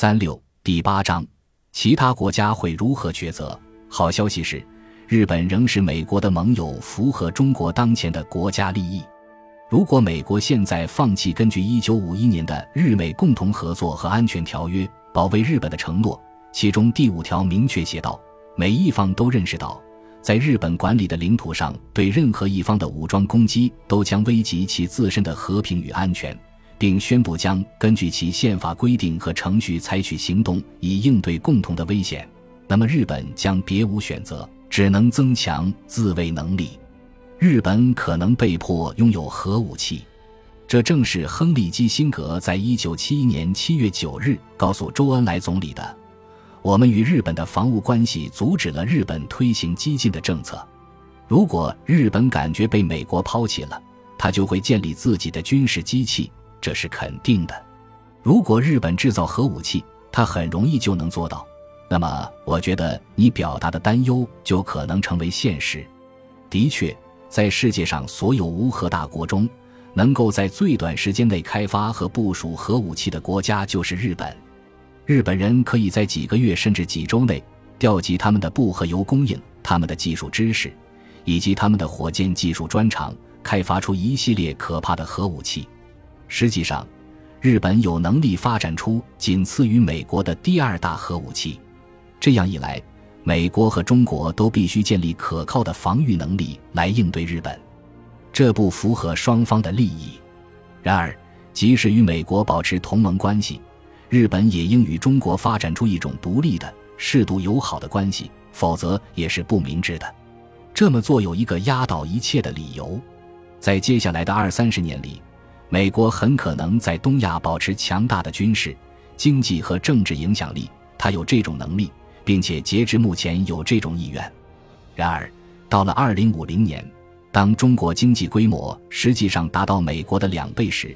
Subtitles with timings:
[0.00, 1.22] 三六第八章，
[1.72, 3.60] 其他国家会如何抉择？
[3.86, 4.66] 好消息是，
[5.06, 9.02] 日本仍是美国的盟友，符合中国当前的国家利益。
[9.68, 16.18] 如果美国现在放弃根据一九五一年的日美共同合作和安全条约保卫日本的承诺，
[16.50, 18.18] 其中第五条明确写道：
[18.56, 19.78] 每一方都认识到，
[20.22, 26.34] 在日本管理的领土上对任何一方的武装攻击都将危及其自身的和平与安全。
[26.80, 32.26] 并宣布将根据其宪法规定和程序采取行动以应对共同的危险。
[32.66, 36.70] 那么，日本将别无选择，只能增强自卫能力。
[37.38, 40.04] 日本可能被迫拥有核武器。
[40.66, 45.96] 这正是亨利·基辛格在一九七一年七月九日告诉周恩来总理的
[46.62, 50.66] ：“我们与日本的防务关系阻止了日本推行激进的政策。
[51.28, 53.78] 如果日本感觉被美国抛弃了，
[54.16, 57.54] 他就会建立自己的军事机器。”这是肯定的。
[58.22, 61.46] 如果日本制造核武器，它很容易就能做到。
[61.88, 65.84] 那么，我觉得你表达的担忧就可能成为现实。
[66.48, 66.96] 的确，
[67.28, 69.48] 在世界上所有无核大国中，
[69.94, 74.36] 能够在最短时间内开发和部署核武器的国家就是日本。
[75.04, 77.42] 日本人可以在几个月甚至几周内
[77.78, 80.72] 调集他们的不核油供应、他们的技术知识
[81.24, 83.12] 以及他们的火箭技术专长，
[83.42, 85.66] 开发出一系列可怕的核武器。
[86.32, 86.86] 实际上，
[87.40, 91.58] 日本有能力发展出仅次于美国的第二大核武器。
[92.20, 92.80] 这样一来，
[93.24, 97.60] 美国和中国都必须建立可靠的防御能力来应对日本，
[98.32, 100.20] 这不符合双方的利益。
[100.84, 101.14] 然而，
[101.52, 103.60] 即使与美国保持同盟关系，
[104.08, 110.14] 日本也应与中国发展出一种独立的、适度友好的关系，否则也是不明智的。
[110.72, 113.00] 这么做有一个压倒一切的理由：
[113.58, 115.20] 在接下来的二三十年里。
[115.72, 118.76] 美国很可能在东亚保持强大的军事、
[119.16, 120.68] 经济和政治影响力，
[120.98, 121.92] 它有这种能力，
[122.24, 124.32] 并且截至目前有这种意愿。
[124.96, 125.30] 然而，
[125.68, 126.84] 到了二零五零年，
[127.30, 130.94] 当中国经济规模实际上达到美国的两倍时，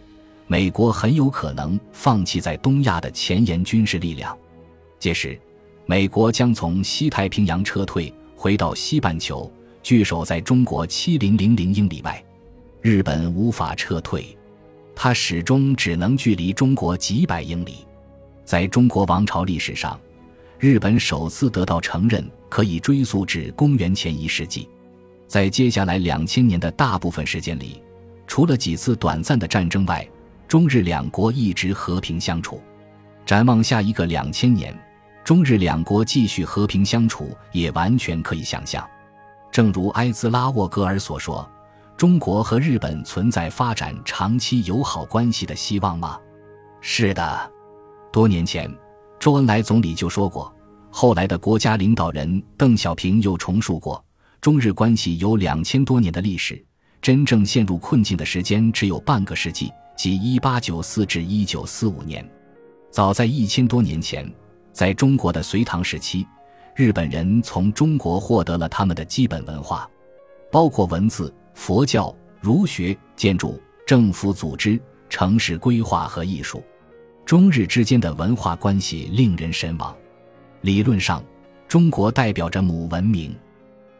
[0.48, 4.36] 美国很有可能放弃在东亚的前沿军事力量。
[4.98, 5.40] 届时，
[5.86, 9.48] 美国将从西太平洋撤退，回到西半球，
[9.84, 12.20] 据守在中国七零零零英里外。
[12.82, 14.36] 日本无法撤退。
[14.96, 17.84] 它始终只能距离中国几百英里。
[18.44, 19.98] 在中国王朝历史上，
[20.58, 24.68] 日本首次得到承认可以追溯至公元前一世纪。
[25.26, 27.82] 在接下来两千年的大部分时间里，
[28.26, 30.06] 除了几次短暂的战争外，
[30.46, 32.60] 中日两国一直和平相处。
[33.26, 34.78] 展望下一个两千年，
[35.24, 38.86] 中日两国继续和平相处也完全可以想象。
[39.50, 41.50] 正如埃兹拉沃格尔所说。
[41.96, 46.18] 中国和日本存在发展长期友好关系的希望吗？
[46.80, 47.52] 是的，
[48.12, 48.68] 多年前，
[49.20, 50.52] 周恩来总理就说过。
[50.90, 54.04] 后来的国家领导人邓小平又重述过，
[54.40, 56.62] 中日关系有两千多年的历史，
[57.00, 62.28] 真正陷入困境的时间只有半个世纪，即一八九四至一九四五年。
[62.90, 64.28] 早在一千多年前，
[64.72, 66.26] 在中国的隋唐时期，
[66.74, 69.88] 日本人从中国获得了他们的基本文化，
[70.50, 71.32] 包括文字。
[71.54, 76.62] 佛教、儒学、建筑、政府组织、城市规划和艺术，
[77.24, 79.96] 中日之间的文化关系令人神往。
[80.60, 81.24] 理论上，
[81.66, 83.34] 中国代表着母文明，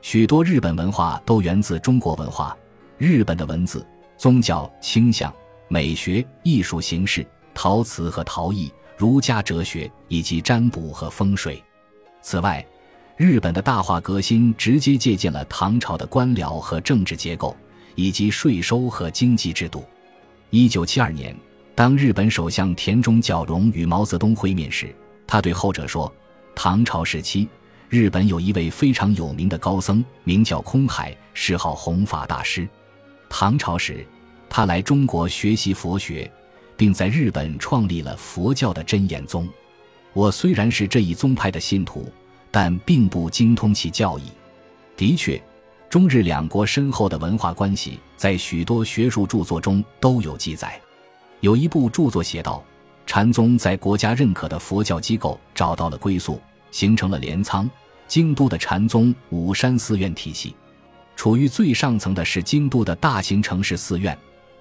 [0.02, 2.56] 许多日本文化都源自中国文化。
[2.96, 3.84] 日本的文字、
[4.16, 5.32] 宗教倾向、
[5.68, 11.62] 美学、艺术形式、陶瓷和陶艺、儒家哲学以及占卜和风水。
[12.22, 12.64] 此外，
[13.16, 17.56] 日本的大化革新直接借鉴了唐朝的官僚和政治结构，
[17.94, 19.84] 以及税收和经济制度。
[20.50, 21.34] 一九七二年，
[21.76, 24.92] 当日本首相田中角荣与毛泽东会面时，
[25.28, 26.12] 他对后者说
[26.56, 27.48] ：“唐朝时期，
[27.88, 32.68] 日本有一位非常有名的高僧，名叫空海，谥号弘法大师。
[33.28, 34.04] 唐朝时，
[34.50, 36.28] 他来中国学习佛学，
[36.76, 39.48] 并在日本创立了佛教的真言宗。
[40.12, 42.12] 我虽然是这一宗派的信徒。”
[42.54, 44.22] 但并不精通其教义。
[44.96, 45.42] 的确，
[45.90, 50.80] 中日两国深厚的文化关系在许多学术著作中都有记载。
[51.40, 52.62] 有一部著作写道：
[53.06, 56.40] 禅宗在国家认可的佛教机构找到了归宿，
[56.70, 57.68] 形成了镰仓、
[58.06, 60.54] 京都的禅宗五山寺院体系。
[61.16, 64.16] 处于最上层的是京都的大型城市寺院，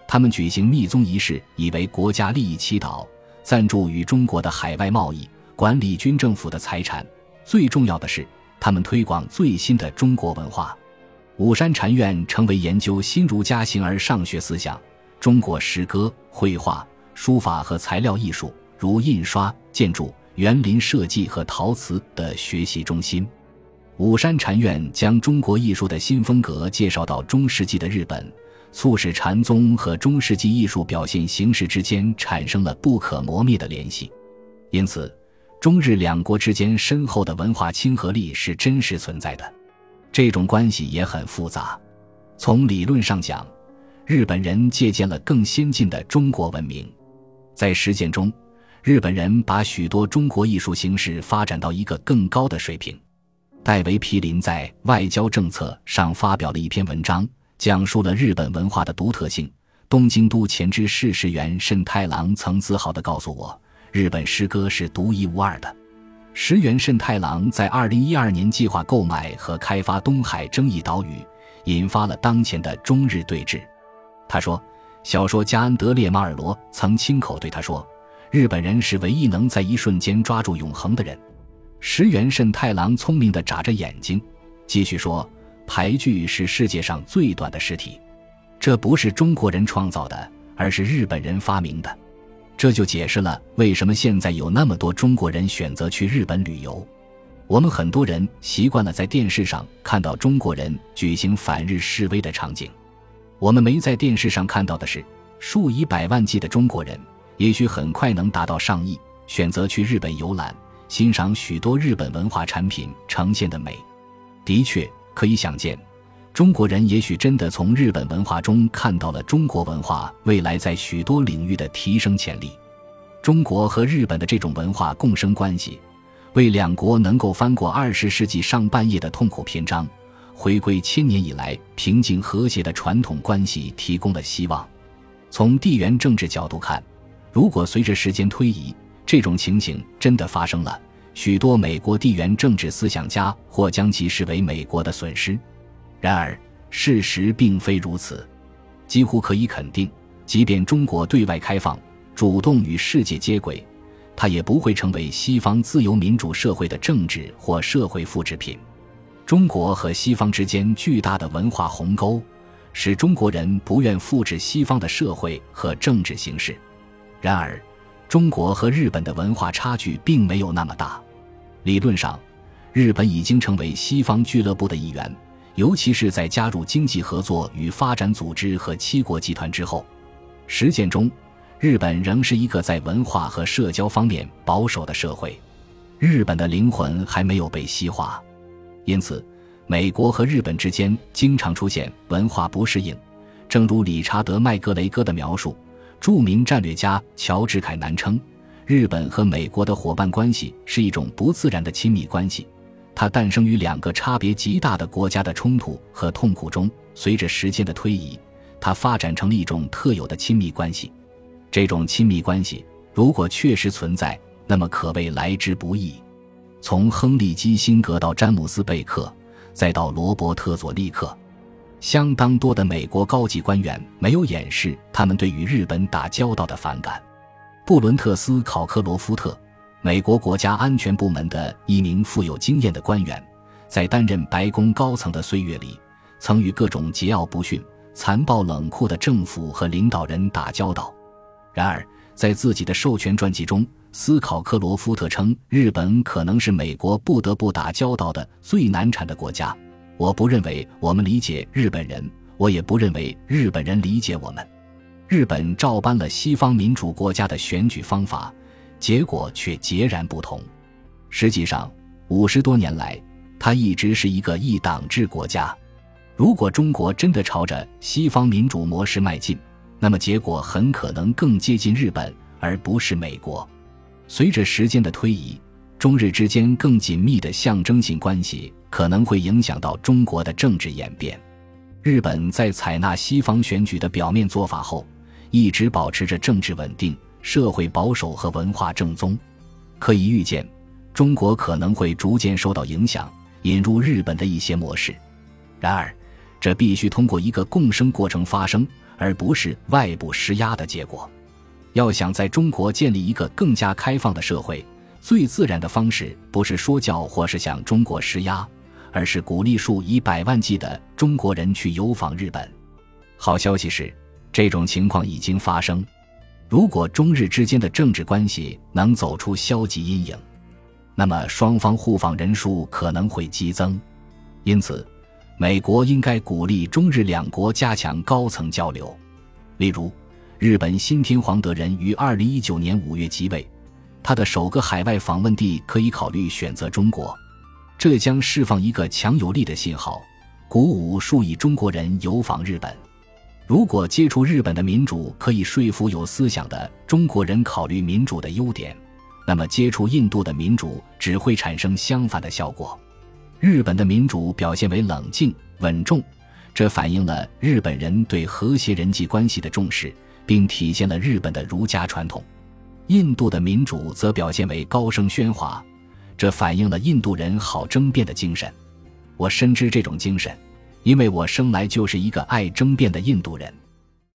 [0.07, 3.05] 他们举行密宗仪式，以为国家利益祈祷，
[3.43, 7.05] 赞助与中国的海外贸易，管理军政府的财产。
[7.45, 8.25] 最重要的是，
[8.59, 10.77] 他们推广最新的中国文化。
[11.37, 14.79] 五山禅院成为研究新儒家形而上学思想、
[15.19, 23.27] 中国诗歌、绘画、书法和材料艺术，如印刷、建筑、园林设计和陶瓷的学习中心。
[23.97, 28.31] 武山禅院将中国艺术的新风格介绍到中世纪的日本，
[28.71, 34.11] 促使禅宗和中世纪艺术表现形式之间产生了不可磨灭的联系。
[34.71, 35.15] 因此，
[35.63, 39.53] 中日两国之间深厚的文化亲和力是真实存在的。
[40.11, 41.79] 这种关系也很复杂。
[42.37, 43.47] 从理论上讲，
[44.05, 46.85] 日本人借鉴了更先进的中国文明；
[47.55, 48.29] 在实践中，
[48.81, 52.99] 日本人把许多中国艺术形式发展到一个更高的水平。
[53.63, 57.25] 戴维·皮林在《外交政策》上发表了一篇文章，
[57.57, 59.49] 讲述了日本文化的独特性。
[59.87, 63.57] 东京都前知事石原慎太郎曾自豪地告诉我
[63.93, 65.73] ：“日本诗歌是独一无二的。”
[66.33, 71.23] 石原慎太郎在2012年计划购买和开发东海争议岛屿，
[71.65, 73.61] 引发了当前的中日对峙。
[74.27, 74.61] 他说
[75.03, 77.87] ：“小说家安德烈·马尔罗曾亲口对他说，
[78.31, 81.15] 日本人是唯一能在一瞬间抓住永恒的人。”
[81.79, 84.19] 石原慎太郎聪明地眨着眼睛，
[84.65, 85.29] 继续说
[85.67, 87.99] ：“牌具是世界上最短的实体，
[88.59, 91.97] 这不是中国人创造的，而是日本人发明的。
[92.57, 96.85] 这就解释了为什么现在有那么多中国人选择去日本旅游。
[97.47, 102.71] 我们很多人习惯了在电视上看到中国人举行反日示威的场景，
[103.37, 105.03] 我们没在电视上看到的是，
[105.39, 106.99] 数以百万计的中国人，
[107.37, 108.97] 也许很快能达到上亿，
[109.27, 110.55] 选择去日本游览。”
[110.89, 113.75] 欣赏许多日本文化产品呈现的美，
[114.45, 115.75] 的确可以想见，
[116.33, 122.53] 中国人也许真的从日本文化中看到了中国文化未来在许多领域的提升潜力。
[123.21, 125.79] 中国和日本的这种文化共生关系，
[126.33, 129.87] 为两国能够翻过二十世纪上半叶的痛苦篇章，
[130.33, 134.67] 回归千年以来平静和谐的传统关系提供了希望。
[135.29, 136.83] 从地缘政治角度看，
[137.31, 138.73] 如果随着时间推移，
[139.05, 140.81] 这种情形真的发生了，
[141.13, 145.37] 许多美国地缘政治思想家或将其视为美国的损失。
[146.03, 146.37] 然而，
[146.69, 148.27] 事实并非如此。
[148.87, 149.89] 几乎可以肯定，
[150.25, 151.79] 即便中国对外开放，
[152.13, 153.65] 主动与世界接轨，
[154.13, 158.59] 它也不会成为西方自由民主社会的政治或社会复制品。
[159.25, 162.21] 中国和西方之间巨大的文化鸿沟，
[162.73, 166.53] 使中国人不愿复制西方的社会和政治形式。
[167.21, 167.57] 然而，
[168.09, 171.01] 中国和日本的文化差距并没有那么大。
[171.63, 172.19] 理论上，
[172.73, 175.15] 日本已经成为西方俱乐部的一员，
[175.55, 179.85] 尤其是在加入经济合作与发展组织和七国集团之后。
[180.47, 181.09] 实践中，
[181.59, 185.39] 日本仍是一个在文化和社交方面保守的社会。
[185.99, 188.21] 日本的灵魂还没有被西化，
[188.85, 189.25] 因此，
[189.67, 192.95] 美国和日本之间经常出现文化不适应。
[193.47, 195.55] 正如理查德·麦格雷戈的描述。
[196.01, 198.19] 著名战略家乔治·凯南称，
[198.65, 202.45] 日本和美国的伙伴关系是一种不自然的亲密关系，
[202.95, 206.69] 它诞生于两个差别极大的国家的冲突和痛苦中。
[206.95, 208.19] 随着时间的推移，
[208.61, 210.91] 它发展成了一种特有的亲密关系。
[211.49, 215.95] 这种亲密关系如果确实存在，那么可谓来之不易。
[216.61, 219.11] 从亨利·基辛格到詹姆斯·贝克，
[219.53, 221.17] 再到罗伯特·佐利克。
[221.81, 227.01] 相当多的美国高级官员没有掩饰他们对与日本打交道的反感。
[227.65, 229.37] 布伦特斯考克罗夫特，
[229.85, 233.21] 美国国家安全部门的一名富有经验的官员，
[233.67, 235.77] 在担任白宫高层的岁月里，
[236.19, 237.61] 曾与各种桀骜不驯、
[237.93, 240.93] 残暴冷酷的政府和领导人打交道。
[241.53, 241.85] 然而，
[242.15, 249.53] 在自己的授权传记中，斯考克罗夫特称，日本可能是美国不得不打交道的最难缠的国家。
[249.97, 254.47] 我不认为我们理解日本人，我也不认为日本人理解我们。
[255.09, 258.33] 日本照搬了西方民主国家的选举方法，
[258.83, 260.41] 结果却截然不同。
[261.09, 261.71] 实际上，
[262.09, 263.01] 五十多年来，
[263.39, 265.55] 它一直是一个一党制国家。
[266.17, 269.39] 如果中国真的朝着西方民主模式迈进，
[269.79, 273.47] 那么结果很可能更接近日本，而不是美国。
[274.05, 275.39] 随着时间的推移，
[275.79, 278.53] 中日之间更紧密的象征性关系。
[278.69, 281.17] 可能会影响到中国的政治演变。
[281.83, 284.83] 日本在采纳西方选举的表面做法后，
[285.29, 289.17] 一直保持着政治稳定、社会保守和文化正宗。
[289.79, 290.47] 可以预见，
[290.93, 293.11] 中国可能会逐渐受到影响，
[293.41, 294.93] 引入日本的一些模式。
[295.59, 295.91] 然而，
[296.39, 301.09] 这必须通过一个共生过程发生，而不是外部施压的结果。
[301.71, 304.63] 要想在中国建立一个更加开放的社会，
[305.01, 308.47] 最自然的方式不是说教或是向中国施压。
[308.95, 312.47] 而是鼓励数以百万计的中国人去游访日本。
[313.17, 313.91] 好消息是，
[314.31, 315.83] 这种情况已经发生。
[316.53, 320.15] 如果中日之间的政治关系能走出消极阴影，
[320.93, 323.81] 那么双方互访人数可能会激增。
[324.43, 324.87] 因此，
[325.39, 328.95] 美国应该鼓励中日两国加强高层交流。
[329.57, 329.91] 例如，
[330.37, 333.49] 日本新天皇德仁于二零一九年五月即位，
[334.03, 337.17] 他的首个海外访问地可以考虑选择中国，
[337.79, 339.99] 这将释放一个强有力的信号，
[340.47, 342.71] 鼓舞数亿中国人游访日本。
[343.45, 348.75] 如果接触日本的民主可以说服有思想的中国人考虑民主的优点，
[349.27, 352.79] 那么接触印度的民主只会产生相反的效果。
[353.39, 356.01] 日本的民主表现为冷静稳重，
[356.53, 359.93] 这反映了日本人对和谐人际关系的重视，
[360.25, 362.23] 并体现了日本的儒家传统。
[362.87, 365.63] 印度的民主则表现为高声喧哗，
[366.17, 368.51] 这反映了印度人好争辩的精神。
[369.17, 370.33] 我深知这种精神。
[370.83, 373.62] 因为我生来就是一个爱争辩的印度人。